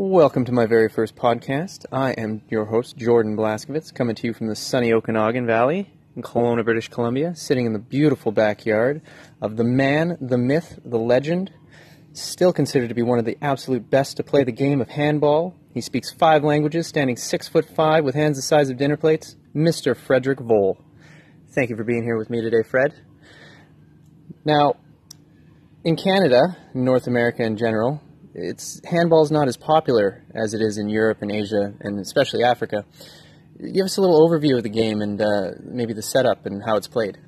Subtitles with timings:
[0.00, 1.84] Welcome to my very first podcast.
[1.90, 6.22] I am your host, Jordan Blaskovitz, coming to you from the sunny Okanagan Valley in
[6.22, 9.02] Kelowna, British Columbia, sitting in the beautiful backyard
[9.42, 11.50] of the man, the myth, the legend,
[12.12, 15.56] still considered to be one of the absolute best to play the game of handball.
[15.74, 19.34] He speaks five languages, standing six foot five with hands the size of dinner plates,
[19.52, 19.96] Mr.
[19.96, 20.78] Frederick Volle.
[21.56, 22.94] Thank you for being here with me today, Fred.
[24.44, 24.74] Now,
[25.82, 28.00] in Canada, North America in general,
[28.40, 32.84] it's handball's not as popular as it is in Europe and Asia and especially Africa.
[33.60, 36.76] Give us a little overview of the game and uh, maybe the setup and how
[36.76, 37.18] it's played.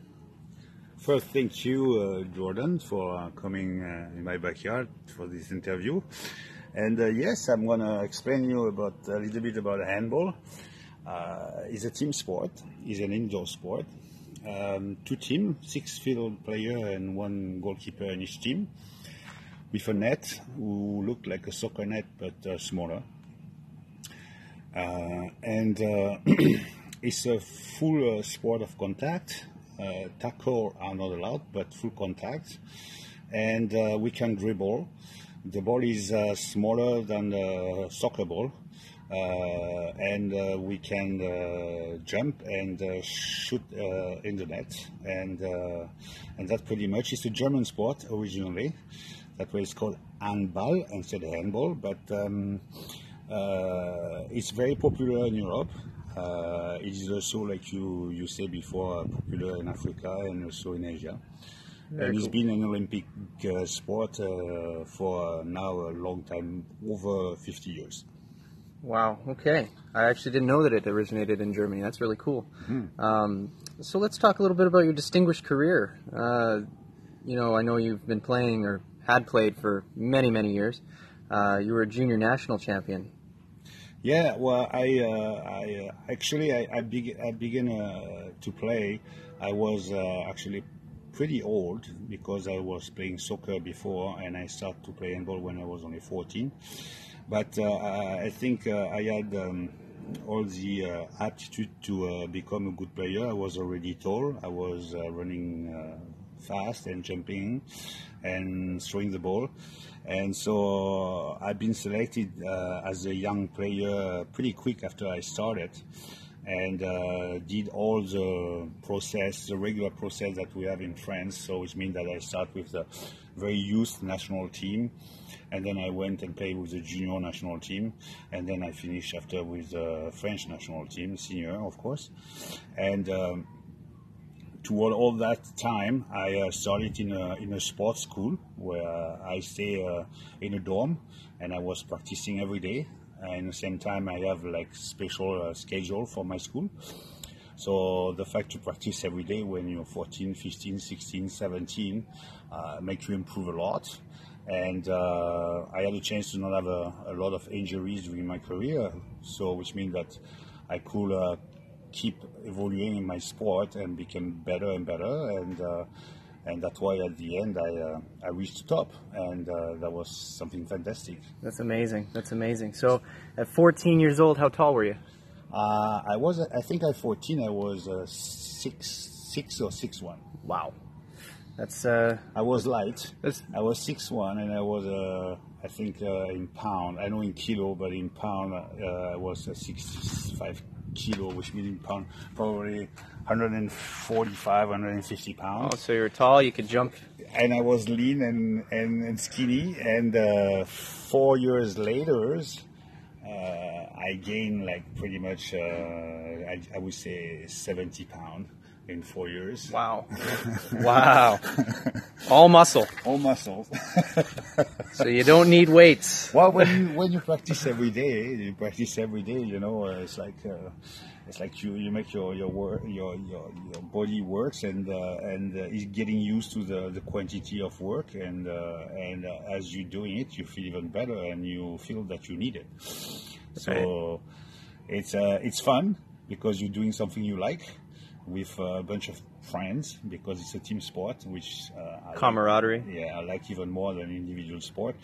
[0.98, 6.00] First, thank you, uh, Jordan, for coming uh, in my backyard for this interview.
[6.74, 10.34] And uh, yes, I'm going to explain you about a little bit about handball.
[11.04, 12.52] Uh, it's a team sport.
[12.86, 13.86] It's an indoor sport.
[14.46, 18.68] Um, two teams, six field player and one goalkeeper in each team
[19.72, 23.02] with a net who looked like a soccer net but uh, smaller.
[24.74, 26.16] Uh, and uh,
[27.02, 29.46] it's a full sport of contact.
[30.18, 32.58] Tackle are not allowed, but full contact.
[33.32, 34.88] And we can dribble.
[35.44, 38.52] The ball is smaller than the soccer ball.
[39.10, 44.72] Uh, and uh, we can uh, jump and shoot in the net,
[45.04, 45.40] and
[46.38, 48.72] and that pretty much is a German sport originally.
[49.40, 52.60] That way it's called handball instead of handball, but um,
[53.30, 55.70] uh, it's very popular in Europe.
[56.14, 60.84] Uh, it is also, like you, you said before, popular in Africa and also in
[60.84, 61.18] Asia.
[61.90, 62.26] Very and cool.
[62.26, 63.04] it's been an Olympic
[63.46, 68.04] uh, sport uh, for now a long time, over 50 years.
[68.82, 69.20] Wow.
[69.26, 69.70] Okay.
[69.94, 71.80] I actually didn't know that it originated in Germany.
[71.80, 72.44] That's really cool.
[72.68, 73.00] Mm-hmm.
[73.00, 75.98] Um, so let's talk a little bit about your distinguished career.
[76.14, 76.66] Uh,
[77.24, 80.80] you know, I know you've been playing or had played for many, many years.
[81.30, 83.12] Uh, you were a junior national champion.
[84.02, 89.00] Yeah, well, I, uh, I uh, actually I, I, I began uh, to play.
[89.40, 90.64] I was actually
[91.12, 95.58] pretty old because I was playing soccer before, and I started to play handball when
[95.58, 96.50] I was only 14.
[97.28, 99.34] But I think I had.
[99.34, 99.70] Um,
[100.26, 103.28] all the uh, aptitude to uh, become a good player.
[103.28, 104.36] I was already tall.
[104.42, 105.72] I was uh, running
[106.40, 107.62] fast and jumping
[108.22, 109.48] and throwing the ball.
[110.04, 115.70] And so I've been selected uh, as a young player pretty quick after I started
[116.46, 121.38] and uh, did all the process, the regular process that we have in France.
[121.38, 122.86] So which means that I start with the
[123.36, 124.90] very youth national team,
[125.52, 127.92] and then I went and played with the junior national team,
[128.32, 132.10] and then I finished after with the French national team, senior of course,
[132.76, 133.08] and.
[133.08, 133.46] Um,
[134.62, 139.40] toward all that time, I uh, started in a, in a sports school where I
[139.40, 140.04] stay uh,
[140.40, 140.98] in a dorm
[141.40, 142.86] and I was practicing every day.
[143.22, 146.70] And at the same time, I have like special uh, schedule for my school.
[147.56, 152.06] So the fact to practice every day when you're 14, 15, 16, 17
[152.50, 153.98] uh, makes you improve a lot.
[154.46, 158.26] And uh, I had a chance to not have a, a, lot of injuries during
[158.26, 160.18] my career, so which means that
[160.70, 161.36] I could uh,
[161.92, 165.84] keep evolving in my sport and became better and better and uh,
[166.46, 169.92] and that's why at the end I uh, I reached the top and uh, that
[169.92, 170.08] was
[170.38, 171.20] something fantastic.
[171.42, 172.08] That's amazing.
[172.12, 172.74] That's amazing.
[172.74, 173.02] So
[173.36, 174.96] at 14 years old, how tall were you?
[175.52, 180.18] Uh, I was I think at 14 I was uh, six six or six one.
[180.44, 180.72] Wow.
[181.56, 183.12] That's uh, I was light.
[183.54, 186.98] I was six one and I was uh, I think in pound.
[186.98, 190.62] I know in kilo, but in pound I was six five
[190.94, 192.88] kilo, which means pound, probably
[193.26, 195.74] 145, 150 pounds.
[195.74, 196.94] Oh, so you're tall, you could jump.
[197.34, 199.76] And I was lean and, and, and skinny.
[199.80, 206.94] And uh, four years later, uh, I gained like pretty much, uh, I, I would
[206.94, 208.48] say 70 pounds
[208.90, 209.70] in four years.
[209.70, 210.06] Wow.
[210.72, 211.38] wow.
[212.28, 212.86] All muscle.
[213.04, 213.66] All muscle.
[214.92, 216.34] so you don't need weights.
[216.34, 219.40] Well, when you when you practice every day, you practice every day.
[219.40, 220.70] You know, uh, it's like uh,
[221.28, 225.16] it's like you, you make your your work your your, your body works and uh,
[225.22, 229.38] and uh, is getting used to the, the quantity of work and uh, and uh,
[229.56, 232.66] as you're doing it, you feel even better and you feel that you need it.
[233.54, 234.20] So
[234.88, 235.96] it's it's fun
[236.28, 237.62] because you're doing something you like
[238.30, 242.80] with a bunch of friends because it's a team sport, which uh, camaraderie.
[242.80, 244.96] Like, yeah, I like even more than individual sport,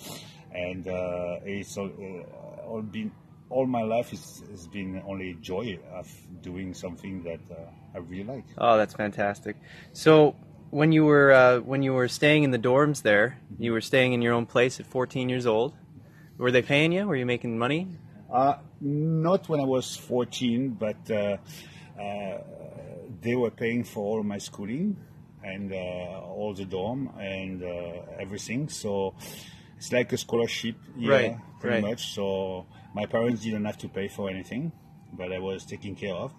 [0.53, 3.11] and uh, it's all, uh, all, been
[3.51, 6.09] all my life is, has been only joy of
[6.43, 7.61] doing something that uh,
[7.95, 8.45] I really like.
[8.59, 9.57] Oh, that's fantastic!
[9.93, 10.37] So.
[10.71, 14.15] When you were uh, when you were staying in the dorms there, you were staying
[14.15, 15.75] in your own place at 14 years old.
[16.39, 17.07] Were they paying you?
[17.07, 17.87] Were you making money?
[18.31, 21.37] Uh, not when I was 14, but uh,
[21.99, 22.39] uh,
[23.23, 24.97] they were paying for all my schooling
[25.43, 28.69] and uh, all the dorm and uh, everything.
[28.69, 29.15] So
[29.77, 31.91] it's like a scholarship, yeah, Right, pretty right.
[31.91, 32.15] much.
[32.15, 34.73] So my parents didn't have to pay for anything,
[35.13, 36.33] but I was taken care of.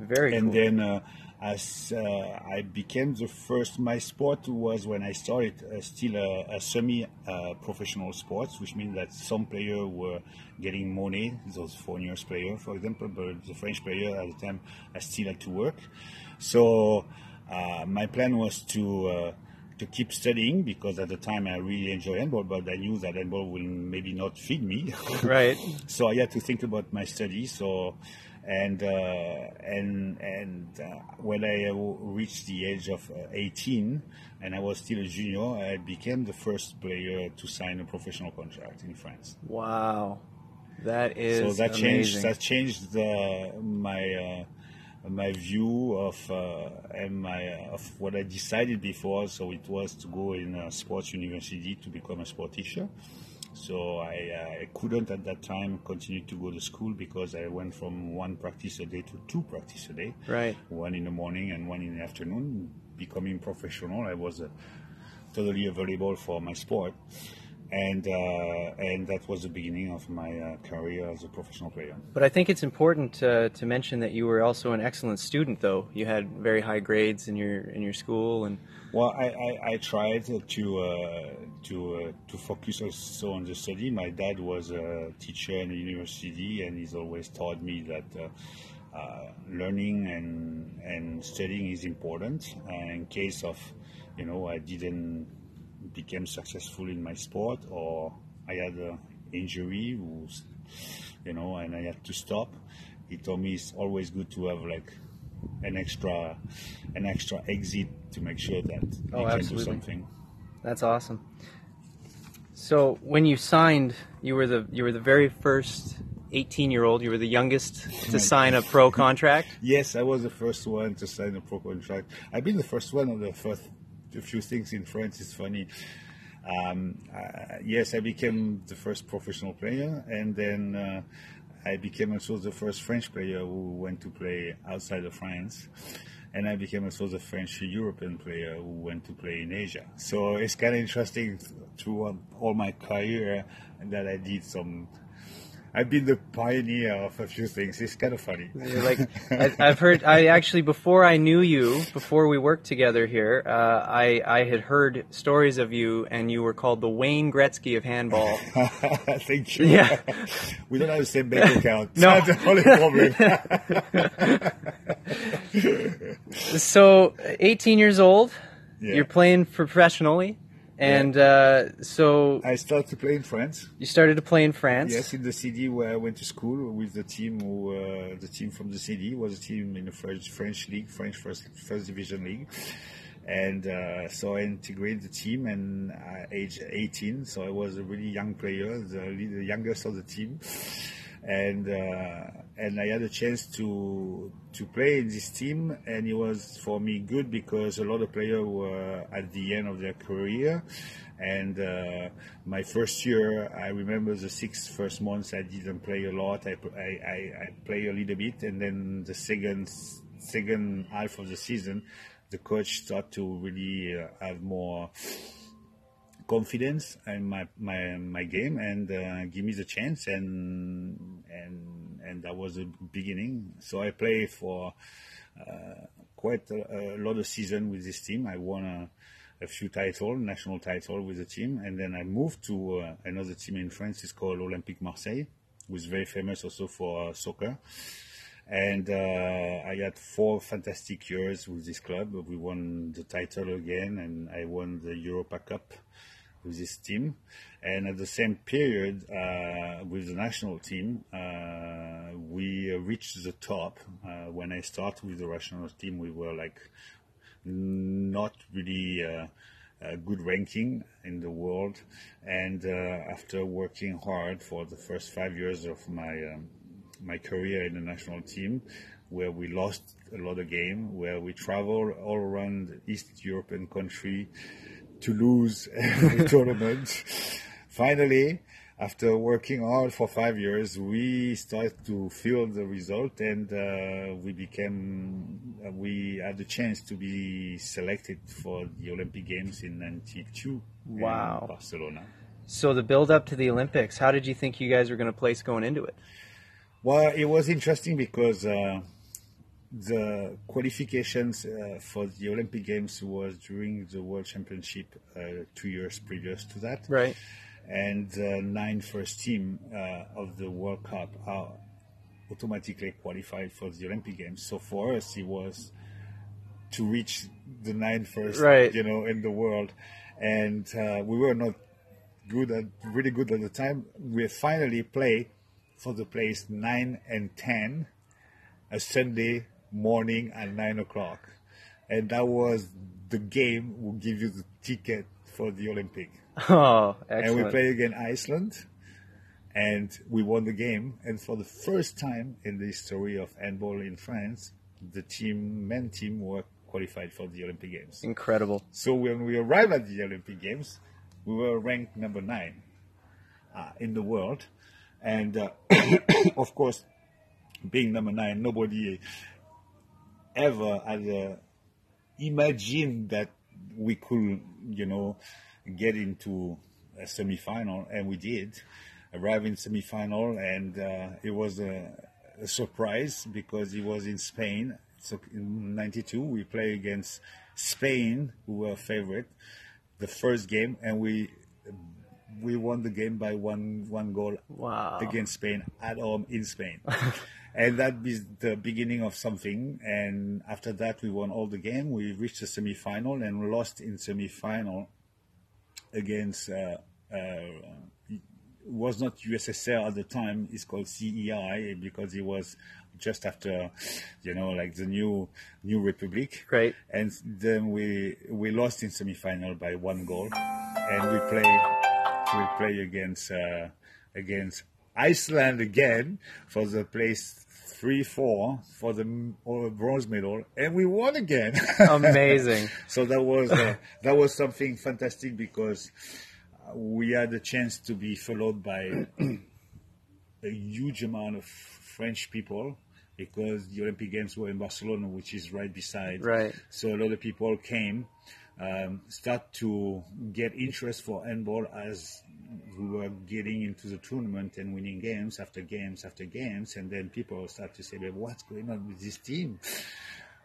[0.00, 0.62] Very and cool.
[0.62, 1.00] then uh,
[1.40, 6.56] as uh, I became the first, my sport was when I started uh, still a,
[6.56, 10.20] a semi-professional sports, which means that some players were
[10.60, 14.60] getting money, those foreign years players, for example, but the French player at the time
[14.94, 15.76] I still had to work.
[16.40, 17.04] So
[17.50, 19.32] uh, my plan was to uh,
[19.78, 23.14] to keep studying because at the time I really enjoy handball, but I knew that
[23.14, 24.92] handball will maybe not feed me.
[25.22, 25.56] right.
[25.86, 27.52] so I had to think about my studies.
[27.52, 27.96] So,
[28.48, 34.02] and uh, and and uh, when I reached the age of uh, 18,
[34.40, 38.30] and I was still a junior, I became the first player to sign a professional
[38.30, 39.36] contract in France.
[39.46, 40.20] Wow.
[40.84, 47.20] That is so that changed that changed the, my uh, my view of uh, and
[47.20, 49.28] my of what I decided before.
[49.28, 52.88] So it was to go in a sports university to become a sport teacher.
[53.58, 57.48] So I, uh, I couldn't at that time continue to go to school because I
[57.48, 60.14] went from one practice a day to two practice a day.
[60.28, 60.56] Right.
[60.68, 62.70] One in the morning and one in the afternoon.
[62.96, 64.48] Becoming professional, I was uh,
[65.32, 66.94] totally available for my sport,
[67.70, 68.10] and uh,
[68.78, 71.94] and that was the beginning of my uh, career as a professional player.
[72.14, 75.60] But I think it's important uh, to mention that you were also an excellent student,
[75.60, 75.88] though.
[75.92, 78.58] You had very high grades in your in your school, and
[78.92, 81.30] Well, I, I, I tried to uh,
[81.64, 83.90] to uh, to focus also on the study.
[83.90, 88.28] My dad was a teacher in the university, and he's always taught me that uh,
[88.96, 92.56] uh, learning and and studying is important.
[92.66, 93.58] Uh, in case of,
[94.16, 95.26] you know, I didn't
[95.94, 98.12] become successful in my sport, or
[98.48, 98.98] I had an
[99.32, 100.42] injury, who's-
[101.24, 102.52] you know, and I had to stop.
[103.08, 104.92] He told me it's always good to have like
[105.62, 106.36] an extra
[106.94, 108.82] an extra exit to make sure that
[109.12, 109.64] Oh, you can absolutely.
[109.64, 110.06] do something.
[110.62, 111.20] that's awesome.
[112.54, 115.96] So when you signed, you were the you were the very first
[116.32, 117.02] 18 year old.
[117.02, 119.48] You were the youngest to sign a pro contract.
[119.62, 122.10] Yes, I was the first one to sign a pro contract.
[122.32, 123.62] I've been the first one of the first
[124.16, 125.20] a few things in France.
[125.20, 125.66] It's funny.
[126.48, 131.02] Um, uh, yes, I became the first professional player, and then uh,
[131.68, 135.68] I became also the first French player who went to play outside of France.
[136.34, 139.86] And I became also the French European player who went to play in Asia.
[139.96, 141.38] So it's kind of interesting
[141.78, 143.44] throughout all my career
[143.84, 144.88] that I did some.
[145.74, 147.80] I've been the pioneer of a few things.
[147.80, 148.50] It's kind of funny.
[148.54, 148.98] You're like
[149.30, 150.02] I, I've heard.
[150.04, 154.60] I actually before I knew you, before we worked together here, uh, I I had
[154.60, 158.36] heard stories of you, and you were called the Wayne Gretzky of handball.
[159.26, 159.66] Thank you.
[159.66, 160.00] Yeah.
[160.70, 161.90] we don't have the same bank account.
[161.96, 162.20] No.
[162.20, 163.14] That's the only problem.
[166.32, 168.32] so, 18 years old,
[168.80, 168.94] Yeah.
[168.94, 170.38] you're playing professionally,
[170.78, 173.68] and uh, so I started to play in France.
[173.78, 174.92] you started to play in France.
[174.92, 178.28] Yes, in the city where I went to school with the team who, uh, the
[178.28, 181.86] team from the city was a team in the French French league, French first first
[181.86, 182.48] division league.
[183.26, 187.82] And uh, so I integrated the team and uh, age 18, so I was a
[187.82, 190.40] really young player, the, the youngest of the team.
[191.22, 196.14] And uh, and I had a chance to to play in this team, and it
[196.14, 199.92] was for me good because a lot of players were at the end of their
[199.94, 200.62] career,
[201.18, 202.08] and uh,
[202.44, 206.46] my first year, I remember the six first months I didn't play a lot.
[206.46, 209.68] I I, I, I play a little bit, and then the second
[210.18, 211.84] second half of the season,
[212.30, 214.90] the coach started to really uh, have more
[216.28, 222.22] confidence in my my, my game and uh, give me the chance and and and
[222.22, 223.54] that was the beginning.
[223.60, 224.72] So I play for
[225.40, 228.26] uh, quite a, a lot of season with this team.
[228.26, 232.44] I won a, a few titles, national title with the team, and then I moved
[232.44, 234.04] to uh, another team in France.
[234.04, 235.26] It's called Olympique Marseille,
[235.68, 237.58] who's very famous also for uh, soccer.
[238.50, 242.14] And uh, I had four fantastic years with this club.
[242.14, 245.74] We won the title again, and I won the Europa Cup
[246.44, 247.16] with this team.
[247.62, 253.80] And at the same period, uh, with the national team, uh, we reached the top.
[254.04, 256.60] Uh, when I started with the national team, we were like
[257.44, 259.26] not really uh,
[259.80, 261.80] a good ranking in the world.
[262.26, 266.48] And uh, after working hard for the first five years of my um,
[267.00, 268.60] my career in the national team,
[269.08, 274.28] where we lost a lot of game, where we traveled all around East European country
[275.00, 277.04] to lose every tournament.
[277.68, 278.40] Finally,
[278.80, 284.32] after working hard for five years, we started to feel the result, and uh, we
[284.32, 290.62] became uh, we had the chance to be selected for the Olympic Games in '92
[290.86, 291.40] Wow.
[291.42, 292.02] in Barcelona.
[292.46, 295.12] So the build up to the Olympics, how did you think you guys were going
[295.12, 295.94] to place going into it?
[296.82, 298.80] Well, it was interesting because uh,
[299.70, 305.98] the qualifications uh, for the Olympic Games was during the World Championship uh, two years
[305.98, 306.86] previous to that.
[306.88, 307.16] Right.
[307.68, 311.52] and the nine first team uh, of the World Cup are
[312.30, 314.42] automatically qualified for the Olympic Games.
[314.46, 315.70] So for us, it was
[316.72, 317.26] to reach
[317.62, 318.72] the nine first, Right.
[318.74, 319.72] you know, in the world,
[320.20, 321.54] and uh, we were not
[322.28, 323.84] good at really good at the time.
[323.98, 325.28] We finally play
[325.76, 327.86] for the place nine and ten,
[328.70, 331.28] a Sunday morning at nine o'clock,
[331.88, 332.68] and that was
[333.08, 336.10] the game will give you the ticket for the Olympic
[336.48, 337.26] Oh, excellent!
[337.26, 338.66] and we played against Iceland,
[339.54, 340.98] and we won the game.
[341.04, 344.52] And for the first time in the history of handball in France,
[344.92, 348.04] the team, men team, were qualified for the Olympic Games.
[348.04, 348.62] Incredible.
[348.70, 350.78] So when we arrived at the Olympic Games,
[351.24, 352.62] we were ranked number nine
[353.56, 354.46] uh, in the world,
[355.02, 355.48] and uh,
[356.36, 356.84] of course,
[357.68, 359.00] being number nine, nobody
[360.38, 361.36] ever had uh,
[362.18, 363.30] imagined that
[363.76, 365.16] we could, you know,
[365.76, 366.56] get into
[367.00, 368.60] a semi-final, and we did.
[369.14, 371.90] Arrive in semi-final, and uh, it was a,
[372.40, 374.76] a surprise because it was in Spain.
[374.98, 377.20] So in '92, we play against
[377.54, 379.26] Spain, who were favorite,
[379.98, 381.30] the first game, and we
[382.42, 384.98] we won the game by one one goal Wow.
[385.00, 386.80] against Spain at home in Spain.
[387.58, 389.80] and that is the beginning of something.
[389.82, 391.90] And after that, we won all the game.
[391.90, 394.88] We reached the semi-final and lost in semi-final
[395.92, 396.50] against.
[396.50, 396.76] Uh,
[397.12, 397.48] uh,
[398.64, 400.48] was not USSR at the time.
[400.52, 402.54] It's called CEI because it was
[402.98, 403.70] just after,
[404.22, 405.28] you know, like the new
[405.64, 406.46] new republic.
[406.52, 406.74] Right.
[406.90, 411.60] And then we we lost in semi-final by one goal, and we play
[412.36, 413.68] we play against uh,
[414.14, 421.16] against Iceland again for the place three four for the bronze medal, and we won
[421.16, 421.54] again.
[421.90, 422.68] Amazing.
[422.86, 425.90] so that was uh, that was something fantastic because
[426.54, 429.06] uh, we had the chance to be followed by
[430.42, 432.76] a huge amount of French people
[433.16, 436.24] because the Olympic Games were in Barcelona, which is right beside.
[436.24, 436.54] Right.
[436.70, 438.06] So a lot of people came,
[438.60, 442.22] um, start to get interest for handball as
[442.78, 447.08] we were getting into the tournament and winning games after games after games, and then
[447.10, 449.58] people start to say, "But what's going on with this team?"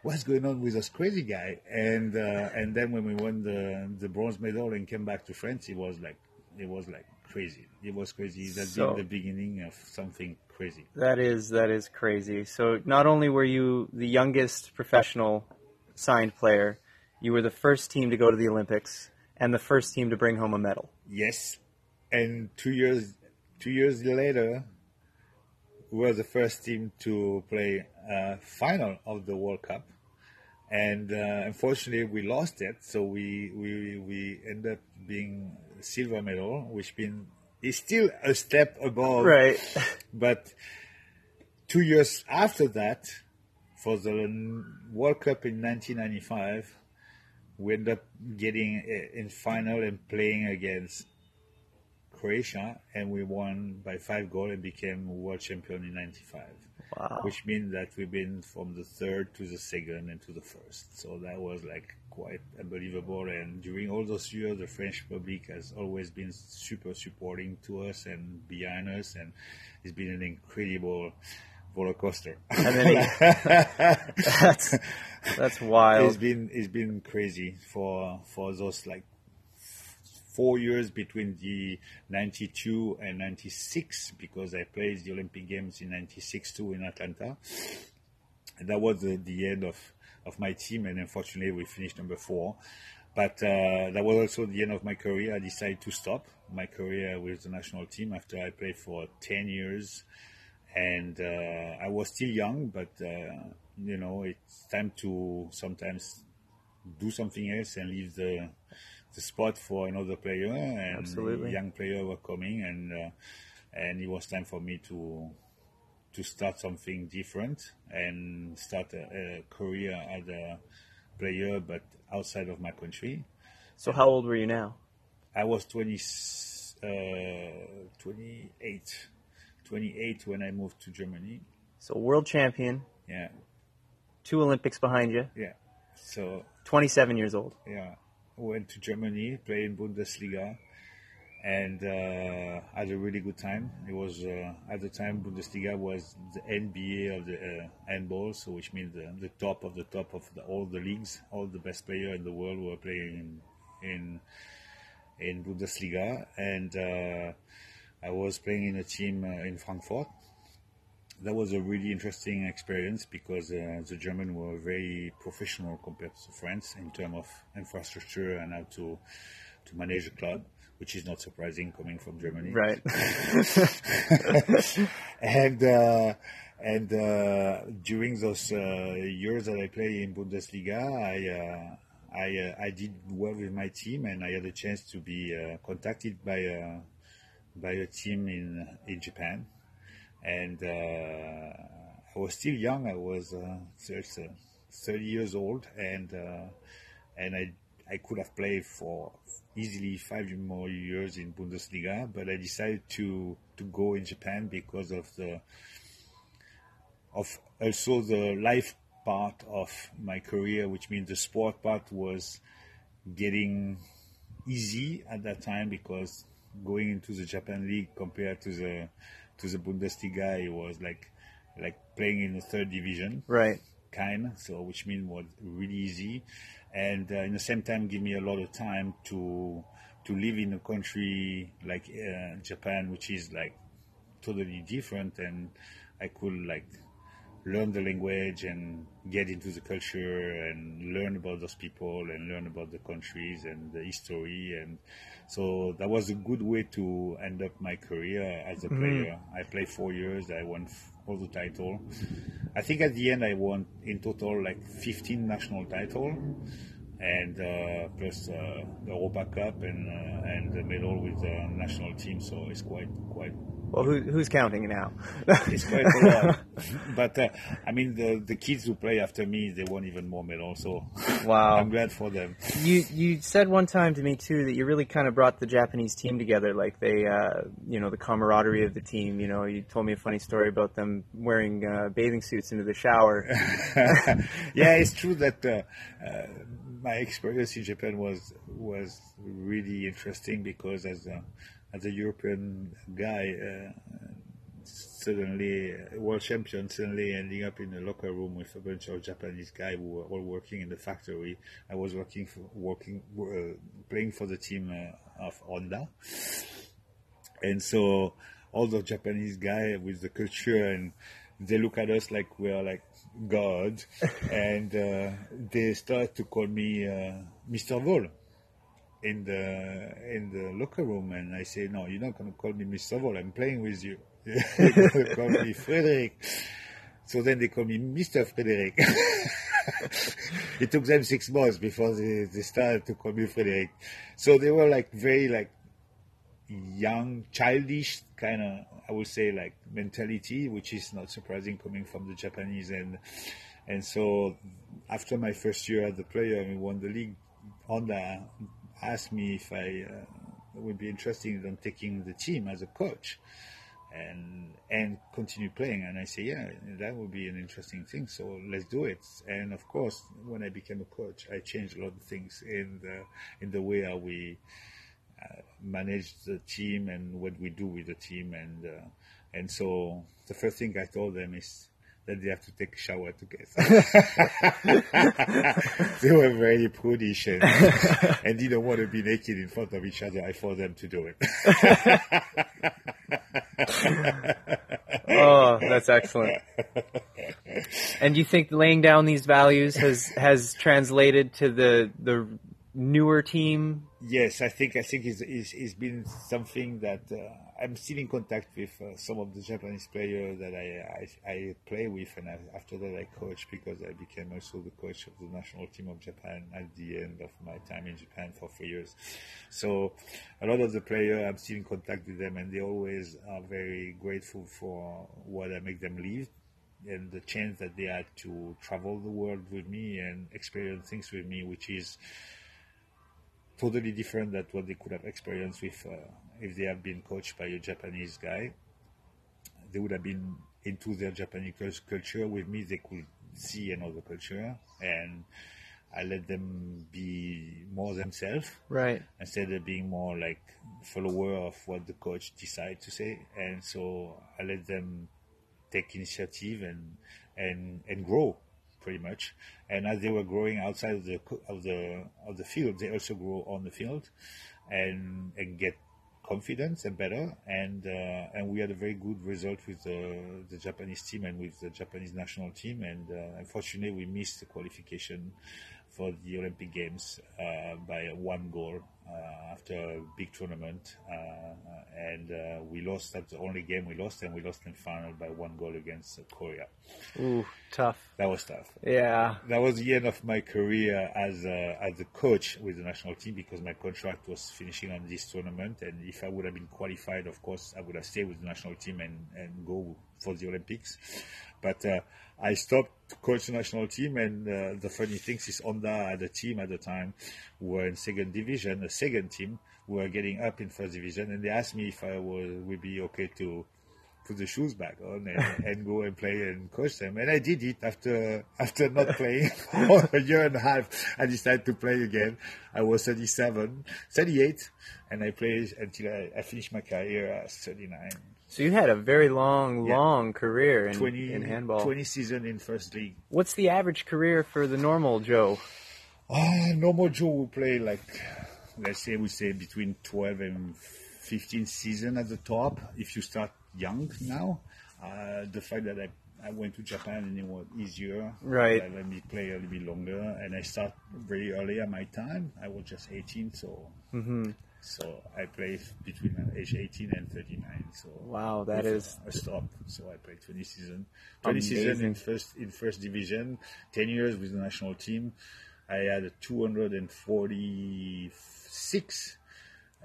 [0.01, 1.59] What's going on with this crazy guy?
[1.71, 5.33] And uh, and then when we won the the bronze medal and came back to
[5.33, 6.17] France, it was like
[6.59, 7.67] it was like crazy.
[7.81, 8.49] It was crazy.
[8.49, 10.85] That's So- the beginning of something crazy.
[10.95, 12.43] That is that is crazy.
[12.43, 15.45] So not only were you the youngest professional
[15.95, 16.79] signed player,
[17.21, 20.17] you were the first team to go to the Olympics and the first team to
[20.17, 20.89] bring home a medal.
[21.09, 21.57] Yes,
[22.13, 23.15] and two years
[23.59, 24.63] two years later,
[25.91, 29.85] we were the first team to play a final of the World Cup,
[30.71, 32.77] and uh, unfortunately we lost it.
[32.81, 37.27] So we we we ended up being silver medal, which been
[37.61, 39.57] is still a step above Right.
[40.13, 40.53] but
[41.67, 43.05] two years after that,
[43.77, 44.13] for the
[44.91, 46.77] World Cup in 1995,
[47.57, 48.05] we ended up
[48.37, 51.07] getting in final and playing against
[52.23, 56.41] Croatia, and we won by five goals and became world champion in '95.
[56.97, 57.19] Wow.
[57.23, 60.97] Which means that we've been from the third to the second and to the first.
[61.01, 63.27] So that was like quite unbelievable.
[63.27, 68.05] And during all those years, the French public has always been super supporting to us
[68.05, 69.33] and behind us, and
[69.83, 71.11] it's been an incredible
[71.75, 72.37] roller coaster.
[72.51, 73.03] And then he,
[74.23, 74.77] that's
[75.35, 76.19] that's it's wild.
[76.19, 79.03] been it's been crazy for for those like
[80.33, 86.53] four years between the 92 and 96 because I played the Olympic Games in 96
[86.53, 87.37] too in Atlanta.
[88.59, 89.77] And that was the, the end of,
[90.25, 92.55] of my team and unfortunately we finished number four.
[93.15, 95.35] But uh, that was also the end of my career.
[95.35, 99.47] I decided to stop my career with the national team after I played for 10
[99.47, 100.03] years.
[100.75, 106.23] And uh, I was still young, but uh, you know, it's time to sometimes
[106.99, 108.49] do something else and leave the
[109.13, 111.51] the spot for another player and Absolutely.
[111.51, 113.09] young player were coming and uh,
[113.73, 115.29] and it was time for me to
[116.13, 120.59] to start something different and start a, a career as a
[121.19, 121.81] player but
[122.13, 123.23] outside of my country
[123.75, 124.75] So how old were you now?
[125.35, 125.97] I was 20
[126.83, 126.87] uh,
[127.99, 129.07] 28,
[129.63, 131.39] 28 when I moved to Germany.
[131.79, 133.29] So world champion, Yeah,
[134.23, 135.53] two Olympics behind you, yeah.
[135.95, 137.53] So 27 years old.
[137.67, 137.95] yeah,
[138.37, 140.57] went to Germany, played in Bundesliga,
[141.43, 143.71] and uh, had a really good time.
[143.87, 148.51] It was uh, at the time Bundesliga was the NBA of the uh, handball, so
[148.51, 151.21] which means the, the top of the top of the, all the leagues.
[151.31, 153.41] All the best players in the world were playing
[153.83, 154.19] in in,
[155.19, 157.33] in Bundesliga, and uh,
[158.05, 160.07] I was playing in a team uh, in Frankfurt.
[161.23, 166.31] That was a really interesting experience because uh, the Germans were very professional compared to
[166.33, 168.99] France in terms of infrastructure and how to
[169.65, 170.43] to manage a club,
[170.79, 172.51] which is not surprising coming from Germany.
[172.51, 172.81] Right.
[175.21, 176.13] and uh,
[176.59, 181.75] and uh, during those uh, years that I played in Bundesliga, I uh,
[182.17, 185.35] I uh, I did well with my team, and I had a chance to be
[185.35, 186.81] uh, contacted by
[187.55, 189.45] by a team in in Japan,
[190.23, 191.53] and uh,
[192.15, 192.87] I was still young.
[192.87, 194.23] I was uh, just, uh,
[194.71, 196.49] 30 years old, and uh,
[197.17, 197.53] and I
[197.91, 199.11] I could have played for
[199.55, 204.91] easily five more years in Bundesliga, but I decided to to go in Japan because
[204.91, 205.41] of the
[207.13, 208.75] of also the life
[209.05, 209.69] part of
[210.01, 212.39] my career, which means the sport part was
[213.15, 213.77] getting
[214.47, 216.25] easy at that time because
[216.63, 218.89] going into the Japan league compared to the
[219.43, 221.11] to the Bundesliga, it was like
[221.61, 223.59] like playing in the third division right.
[223.91, 226.23] kind, so which means was really easy,
[226.73, 229.63] and uh, in the same time give me a lot of time to
[230.05, 233.55] to live in a country like uh, Japan, which is like
[234.21, 235.49] totally different, and
[236.01, 236.65] I could like
[237.45, 242.47] learn the language and get into the culture and learn about those people and learn
[242.47, 244.77] about the countries and the history and
[245.27, 249.19] so that was a good way to end up my career as a player.
[249.35, 250.29] I played four years.
[250.29, 250.67] I won
[251.07, 251.79] all the title.
[252.55, 256.15] I think at the end I won in total like 15 national title
[256.99, 261.93] and uh, plus uh, the Europa Cup and uh, and the medal with the national
[261.95, 262.21] team.
[262.21, 263.33] So it's quite quite
[263.73, 264.91] Well, who, who's counting now?
[265.27, 266.39] it's quite a lot.
[266.95, 267.29] but uh,
[267.65, 270.61] I mean, the the kids who play after me, they won even more medals.
[270.61, 270.85] So
[271.25, 271.57] Wow.
[271.57, 272.35] I'm glad for them.
[272.61, 275.47] You you said one time to me too that you really kind of brought the
[275.47, 279.19] Japanese team together, like they, uh, you know, the camaraderie of the team.
[279.19, 282.63] You know, you told me a funny story about them wearing uh, bathing suits into
[282.65, 283.25] the shower.
[284.53, 285.63] yeah, it's true that uh,
[286.05, 286.27] uh,
[286.83, 291.23] my experience in Japan was was really interesting because as a
[291.73, 293.71] as a European guy, uh,
[294.63, 299.01] suddenly uh, world champion, suddenly ending up in a locker room with a bunch of
[299.01, 301.37] Japanese guys who were all working in the factory.
[301.69, 303.57] I was working for working uh,
[303.89, 305.89] playing for the team uh, of Honda,
[307.41, 308.13] and so
[308.51, 310.93] all the Japanese guy with the culture and
[311.39, 312.83] they look at us like we are like
[313.27, 313.83] God,
[314.31, 315.11] and uh,
[315.51, 317.13] they start to call me uh,
[317.51, 317.83] Mr.
[317.83, 318.09] Volle
[319.03, 322.53] in the in the locker room, and I say, no, you're not going to call
[322.53, 322.99] me Mr.
[322.99, 323.17] Volle.
[323.17, 323.97] I'm playing with you.
[324.25, 326.23] you're going to call me Frederick.
[327.05, 328.25] So then they call me Mr.
[328.25, 328.75] Frederick.
[330.59, 333.71] it took them six months before they, they started to call me Frederick.
[334.15, 335.51] So they were like very like
[336.47, 342.07] young, childish kind of, I would say, like mentality, which is not surprising coming from
[342.07, 342.69] the Japanese.
[342.69, 342.97] And
[343.67, 344.37] and so
[344.89, 347.15] after my first year as the player, I won the league.
[347.67, 348.23] Honda
[348.89, 350.05] asked me if I uh,
[350.55, 353.19] would be interested in taking the team as a coach
[353.93, 355.83] and and continue playing.
[355.83, 358.07] And I say, yeah, that would be an interesting thing.
[358.07, 359.05] So let's do it.
[359.27, 362.79] And of course, when I became a coach, I changed a lot of things in
[362.81, 363.03] the
[363.41, 364.37] in the way how we
[365.21, 368.33] uh, manage the team and what we do with the team.
[368.33, 368.85] And uh,
[369.33, 371.69] and so the first thing I told them is
[372.05, 373.45] that they have to take a shower together.
[376.01, 377.43] they were very prudish and,
[378.23, 380.23] and didn't want to be naked in front of each other.
[380.23, 381.15] I forced them to do it.
[385.09, 386.41] oh, that's excellent.
[388.01, 392.27] And you think laying down these values has has translated to the the
[392.73, 393.87] newer team?
[394.01, 398.09] Yes, I think I think it's, it's, it's been something that uh, I'm still in
[398.09, 402.27] contact with uh, some of the Japanese players that I, I, I play with, and
[402.27, 405.87] I, after that I coach because I became also the coach of the national team
[405.87, 408.95] of Japan at the end of my time in Japan for three years.
[409.49, 409.93] So
[410.41, 413.41] a lot of the players I'm still in contact with them, and they always are
[413.41, 416.27] very grateful for what I make them live
[416.85, 421.13] and the chance that they had to travel the world with me and experience things
[421.13, 421.97] with me, which is
[423.63, 425.95] totally different than what they could have experienced with uh,
[426.41, 428.51] if they have been coached by a Japanese guy,
[429.71, 432.27] they would have been into their Japanese culture.
[432.27, 435.23] With me, they could see another culture, and
[435.95, 439.01] I let them be more themselves, right?
[439.21, 440.41] Instead of being more like
[440.83, 445.07] follower of what the coach decide to say, and so I let them
[445.71, 446.97] take initiative and
[447.37, 448.35] and and grow
[448.83, 449.33] pretty much.
[449.69, 453.15] And as they were growing outside of the of the of the field, they also
[453.15, 454.09] grow on the field,
[454.69, 455.77] and and get
[456.23, 457.33] confidence and better.
[457.47, 461.39] And uh, and we had a very good result with the the Japanese team and
[461.39, 462.83] with the Japanese national team.
[462.83, 465.31] And uh, unfortunately, we missed the qualification
[465.89, 468.81] for the Olympic Games uh, by one goal
[469.63, 471.53] after a big tournament, uh,
[471.97, 473.13] and uh, we lost.
[473.13, 476.19] That's the only game we lost, and we lost in final by one goal against
[476.31, 476.67] Korea.
[477.19, 477.97] Ooh, tough.
[478.17, 478.69] That was tough.
[478.85, 479.35] Yeah.
[479.47, 483.15] That was the end of my career as a, as a coach with the national
[483.15, 486.67] team because my contract was finishing on this tournament, and if I would have been
[486.67, 490.33] qualified, of course, I would have stayed with the national team and and go for
[490.33, 490.97] the Olympics.
[491.61, 492.01] But uh,
[492.41, 496.59] I stopped coach the national team, and uh, the funny thing is, Honda, the team
[496.59, 497.13] at the time,
[497.63, 501.49] were in second division, a second team were getting up in first division, and they
[501.49, 503.65] asked me if I would, would be okay to
[504.25, 507.17] put the shoes back on and, and, go and play and coach them.
[507.17, 510.89] And I did it after after not playing for a year and a half.
[511.17, 512.37] I decided to play again.
[512.73, 514.71] I was 37, 38,
[515.11, 518.11] and I played until I, I finished my career at 39.
[518.47, 519.97] So you had a very long, yeah.
[519.97, 521.81] long career in, 20, in handball.
[521.81, 523.15] 20 season in first league.
[523.29, 525.59] What's the average career for the normal Joe?
[526.29, 528.21] Uh, normal Joe will play like,
[528.77, 532.79] let's say we say between 12 and 15 season at the top.
[532.97, 534.61] If you start young now,
[535.03, 536.09] uh, the fact that I
[536.45, 538.33] I went to Japan and it was easier.
[538.41, 538.81] Right.
[538.93, 542.51] let me play a little bit longer, and I start very early at my time.
[542.61, 544.51] I was just 18, so mm-hmm.
[544.81, 547.85] So I played between age 18 and 39.
[547.93, 549.63] So wow, that is a, a stop.
[549.87, 551.05] So I played 20 season,
[551.43, 553.57] 20 season in first in first division,
[553.93, 555.31] 10 years with the national team.
[555.89, 559.37] I had a 246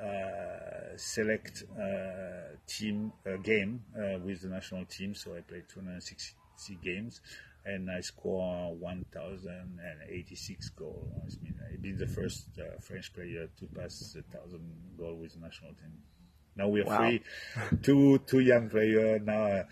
[0.01, 5.15] uh, select uh, team uh, game uh, with the national team.
[5.15, 7.21] So I played 260 games
[7.65, 11.39] and I scored 1,086 goals.
[11.41, 15.35] I mean, I've been the first uh, French player to pass the thousand goal with
[15.35, 15.93] the national team.
[16.57, 16.99] Now we are wow.
[16.99, 17.21] free,
[17.83, 19.65] two two young players now.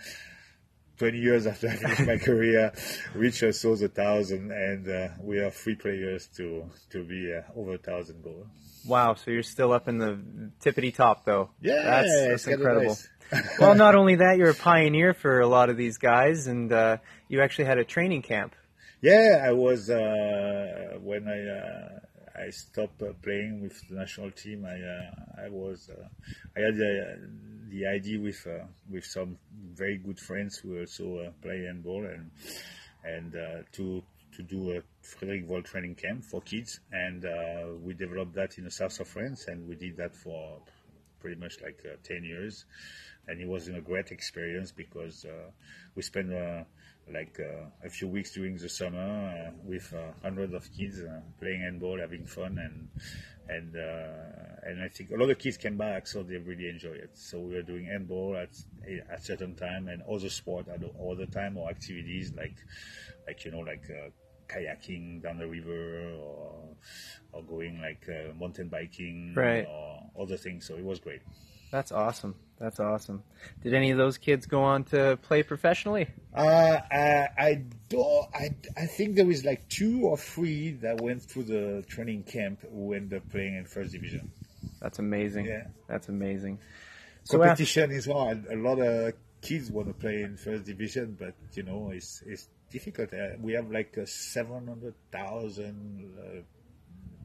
[0.97, 2.73] Uh, 20 years after I finished my career,
[3.15, 7.75] reach also the thousand, and uh, we are three players to to be uh, over
[7.75, 8.47] a thousand goals.
[8.87, 9.15] Wow!
[9.15, 10.19] So you're still up in the
[10.61, 11.51] tippity top, though.
[11.61, 12.89] Yeah, that's, that's incredible.
[12.89, 13.09] Nice.
[13.61, 16.99] well, not only that, you're a pioneer for a lot of these guys, and uh,
[17.29, 18.55] you actually had a training camp.
[19.01, 21.99] Yeah, I was uh, when I uh,
[22.39, 24.65] I stopped uh, playing with the national team.
[24.65, 26.09] I uh, I was uh,
[26.57, 28.47] I had the, idea with
[28.91, 29.39] with some
[29.75, 32.31] very good friends who also play handball and
[33.05, 33.33] and
[33.73, 34.03] to
[34.37, 37.25] to do a Frederic Volle training camp for kids, and
[37.83, 40.61] we developed that in the south of France, and we did that for
[41.21, 42.67] pretty much like 10 years
[43.29, 45.51] and it was a great experience because uh,
[45.95, 46.63] we spent uh,
[47.13, 48.99] like uh, a few weeks during the summer
[49.49, 52.89] uh, with uh, hundreds of kids uh, playing handball, having fun, and
[53.49, 53.77] and
[54.65, 57.11] and I think a lot of kids came back, so they really enjoy it.
[57.15, 58.57] So we were doing handball at
[59.11, 62.57] at certain time and other sport at other time or activities like
[63.27, 63.85] like you know like
[64.49, 66.77] kayaking down the river or
[67.33, 69.67] or going like uh, mountain biking right.
[69.69, 70.67] or other things.
[70.67, 71.23] So it was great.
[71.77, 72.35] That's awesome.
[72.59, 73.23] That's awesome.
[73.63, 76.07] Did any of those kids go on to play professionally?
[76.35, 78.27] Uh, I, I don't.
[78.35, 82.63] I, I think there was like two or three that went through the training camp
[82.73, 84.31] who ended up playing in first division.
[84.81, 85.45] That's amazing.
[85.45, 86.61] Yeah, that's amazing.
[87.25, 88.47] So Competition after- is hard.
[88.51, 89.13] A lot of
[89.43, 93.13] kids want to play in first division, but you know it's it's difficult.
[93.13, 96.41] Uh, we have like uh, seven hundred thousand uh,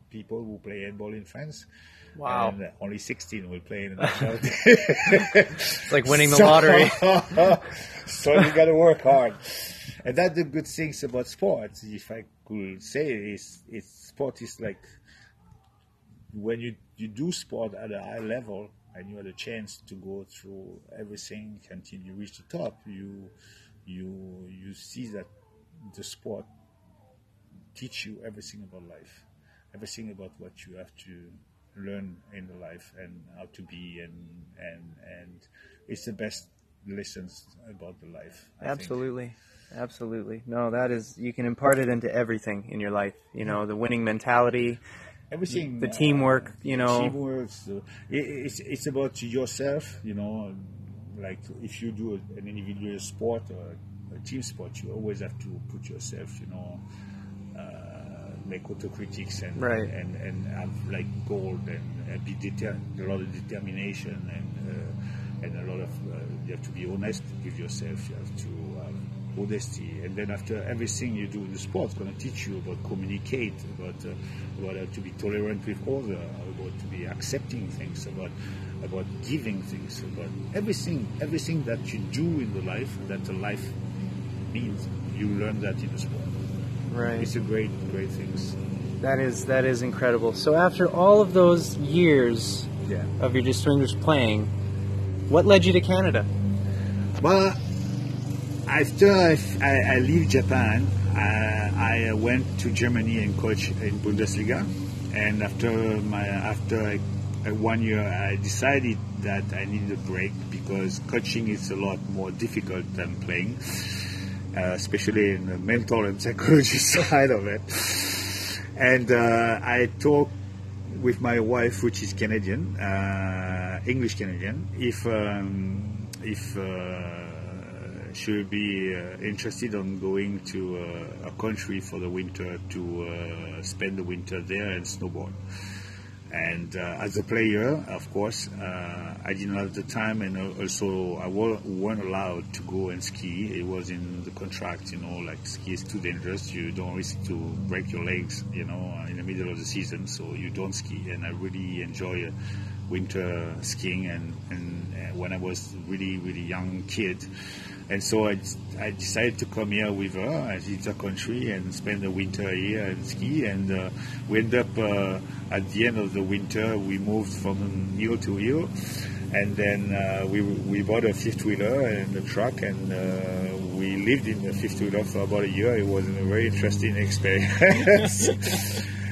[0.10, 1.66] people who play handball in France
[2.16, 2.50] Wow.
[2.50, 4.52] And only 16 will play in the national team.
[5.36, 6.90] it's like winning the so, lottery.
[8.06, 9.36] so you got to work hard.
[10.04, 14.60] And that's the good things about sports, if I could say, is it's sport is
[14.60, 14.84] like
[16.34, 19.96] when you, you do sport at a high level and you have a chance to
[19.96, 23.30] go through everything until you reach the top, you
[23.86, 25.26] you you see that
[25.96, 26.46] the sport
[27.74, 29.26] teach you everything about life,
[29.74, 31.32] everything about what you have to
[31.78, 34.14] learn in the life and how to be and
[34.60, 35.48] and and
[35.88, 36.48] it's the best
[36.88, 38.50] lessons about the life.
[38.62, 39.28] I Absolutely.
[39.28, 39.38] Think.
[39.74, 40.44] Absolutely.
[40.46, 43.14] No, that is you can impart it into everything in your life.
[43.34, 44.80] You know, the winning mentality,
[45.32, 45.80] everything.
[45.80, 47.00] The teamwork, you know.
[47.00, 47.50] Teamwork.
[47.50, 50.54] So it, it's it's about yourself, you know.
[51.18, 53.78] Like if you do an individual sport or
[54.16, 57.11] a team sport, you always have to put yourself, you know, uh,
[58.52, 59.90] make autocritics and Right.
[60.00, 61.58] and and have like goal
[62.12, 66.52] and be deter- a lot of determination and uh, and a lot of uh, you
[66.56, 68.00] have to be honest with yourself.
[68.10, 68.52] You have to
[68.84, 68.96] have
[69.40, 72.58] honesty, and then after everything you do in the sport, it's going to teach you
[72.58, 74.12] about communicate, about uh,
[74.60, 76.20] about how to be tolerant with other,
[76.54, 78.30] about to be accepting things, about
[78.84, 83.66] about giving things, about everything everything that you do in the life that the life
[84.54, 84.88] means.
[85.16, 86.28] You learn that in the sport.
[86.92, 87.22] Right.
[87.22, 88.56] It's a great great things.
[89.02, 90.34] That is that is incredible.
[90.34, 93.04] So after all of those years Yeah.
[93.22, 94.46] of your distinguished playing,
[95.30, 96.26] what led you to Canada?
[97.22, 97.56] Well,
[98.68, 104.66] after I, I, I leave Japan, I, I went to Germany and coach in Bundesliga.
[105.14, 107.00] And after my after
[107.46, 112.00] uh, one year, I decided that I needed a break because coaching is a lot
[112.12, 113.58] more difficult than playing,
[114.56, 117.62] uh, especially in the mental and psychology side of it.
[118.76, 120.30] And uh, I talk
[121.02, 128.50] with my wife, which is Canadian, uh, English Canadian, if um, if uh, she would
[128.50, 130.78] be uh, interested on going to
[131.26, 135.32] a country for the winter to spend the winter there and snowboard.
[136.34, 141.18] And uh, as a player, of course, uh, I didn't have the time, and also
[141.18, 143.60] I weren't allowed to go and ski.
[143.60, 146.54] It was in the contract, you know, like ski is too dangerous.
[146.54, 149.66] You don't risk to break your legs, you know, uh, in the middle of the
[149.66, 151.12] season, so you don't ski.
[151.12, 152.32] And I really enjoy
[152.90, 157.26] winter skiing, and, and when I was really really young kid,
[157.90, 158.40] and so I,
[158.80, 162.50] I decided to come here with her as it's a country and spend the winter
[162.54, 163.46] here and ski.
[163.46, 163.90] And uh,
[164.30, 165.20] we end up uh,
[165.52, 168.70] at the end of the winter, we moved from hill to hill.
[169.34, 173.96] And then uh, we, we bought a fifth wheeler and a truck, and uh, we
[173.96, 175.78] lived in the fifth wheeler for about a year.
[175.78, 178.28] It was a very interesting experience.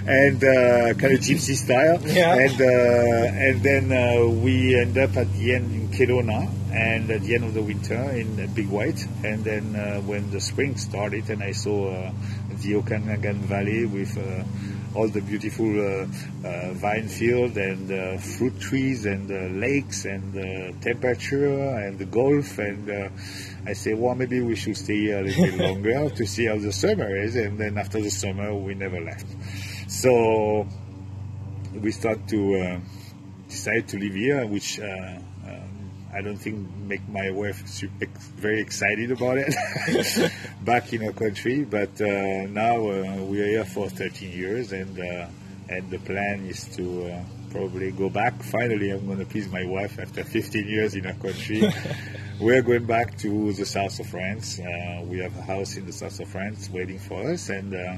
[0.09, 2.33] And uh, kind of gypsy style, Yeah.
[2.33, 7.21] and uh, and then uh, we end up at the end in Kelowna, and at
[7.21, 11.29] the end of the winter in Big White, and then uh, when the spring started,
[11.29, 12.11] and I saw uh,
[12.63, 14.43] the Okanagan Valley with uh,
[14.97, 16.07] all the beautiful uh,
[16.43, 21.53] uh, vine field and uh, fruit trees and uh, lakes and uh, temperature
[21.85, 23.09] and the golf, and uh,
[23.67, 26.57] I say, well, maybe we should stay here a little bit longer to see how
[26.57, 29.27] the summer is, and then after the summer, we never left.
[29.89, 30.67] So
[31.73, 32.79] we start to uh,
[33.49, 34.85] decide to live here, which uh,
[35.47, 38.05] um, I don't think make my wife super,
[38.37, 41.63] very excited about it back in our country.
[41.63, 45.25] But uh, now uh, we are here for 13 years, and uh,
[45.69, 48.43] and the plan is to uh, probably go back.
[48.43, 51.63] Finally, I'm going to please my wife after 15 years in our country.
[52.39, 54.59] We're going back to the south of France.
[54.59, 57.97] Uh, we have a house in the south of France waiting for us, and uh,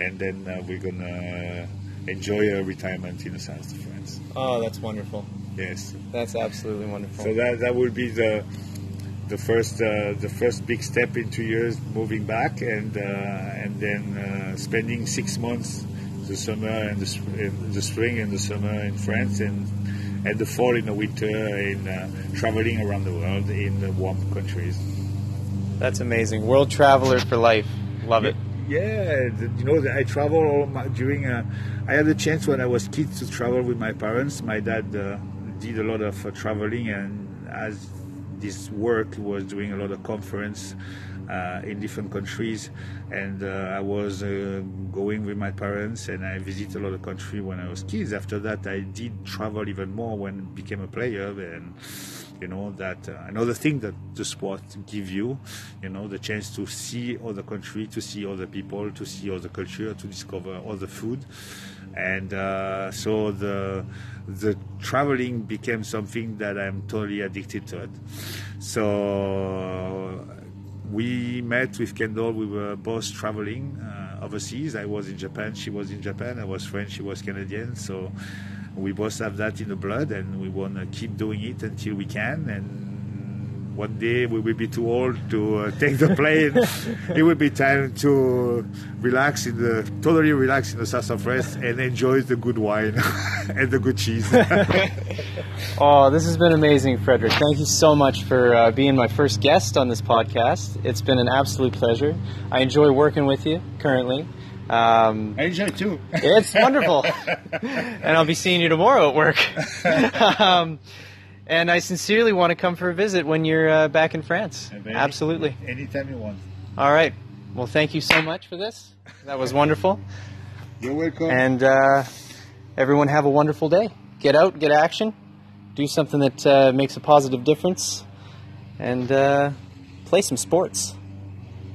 [0.00, 1.68] and then uh, we're gonna
[2.06, 4.20] enjoy a retirement in the south of France.
[4.34, 5.24] Oh, that's wonderful.
[5.56, 5.94] Yes.
[6.12, 7.24] That's absolutely wonderful.
[7.24, 8.44] So that that will be the
[9.28, 13.80] the first uh, the first big step in two years moving back, and uh, and
[13.80, 15.84] then uh, spending six months
[16.28, 19.66] the summer and the, in the spring and the summer in France, and
[20.26, 24.18] and the fall and the winter in uh, traveling around the world in the warm
[24.32, 24.78] countries.
[25.78, 26.46] That's amazing.
[26.46, 27.66] World traveler for life.
[28.04, 28.36] Love it.
[28.68, 31.26] Yeah, you know, I travel all my, during.
[31.26, 31.44] Uh,
[31.86, 34.42] I had the chance when I was kid to travel with my parents.
[34.42, 35.18] My dad uh,
[35.60, 37.88] did a lot of uh, traveling, and as
[38.38, 40.74] this work was doing a lot of conference
[41.30, 42.70] uh, in different countries,
[43.12, 47.02] and uh, I was uh, going with my parents, and I visited a lot of
[47.02, 48.12] country when I was kids.
[48.12, 51.72] After that, I did travel even more when I became a player, and
[52.40, 55.38] you know that uh, another thing that the sport give you
[55.82, 59.48] you know the chance to see other country to see other people to see other
[59.48, 61.24] culture to discover other food
[61.96, 63.84] and uh, so the
[64.28, 67.90] the traveling became something that i'm totally addicted to it
[68.58, 70.26] so
[70.92, 72.32] we met with Kendall.
[72.32, 74.76] We were both traveling uh, overseas.
[74.76, 75.54] I was in Japan.
[75.54, 76.38] She was in Japan.
[76.38, 76.92] I was French.
[76.92, 77.74] She was Canadian.
[77.76, 78.12] So
[78.76, 81.94] we both have that in the blood, and we want to keep doing it until
[81.94, 82.48] we can.
[82.48, 86.56] And one day we will be too old to uh, take the plane.
[87.16, 88.66] it will be time to
[89.00, 92.94] relax in the totally relax in the south of France and enjoy the good wine
[93.48, 94.32] and the good cheese.
[95.78, 97.32] Oh, this has been amazing, Frederick.
[97.32, 100.82] Thank you so much for uh, being my first guest on this podcast.
[100.84, 102.14] It's been an absolute pleasure.
[102.50, 104.26] I enjoy working with you currently,
[104.68, 106.00] Um, I enjoy it too.
[106.12, 107.04] it's wonderful,
[107.62, 109.36] and I'll be seeing you tomorrow at work.
[110.40, 110.80] um,
[111.46, 114.70] and I sincerely want to come for a visit when you're uh, back in France.
[114.86, 115.56] Absolutely.
[115.66, 116.38] Anytime you want.
[116.76, 117.14] All right.
[117.54, 118.92] Well, thank you so much for this.
[119.24, 120.00] That was wonderful.
[120.80, 121.30] You're welcome.
[121.30, 122.04] And uh,
[122.76, 123.90] everyone have a wonderful day.
[124.18, 125.14] Get out, get action,
[125.74, 128.04] do something that uh, makes a positive difference,
[128.78, 129.52] and uh,
[130.06, 130.94] play some sports.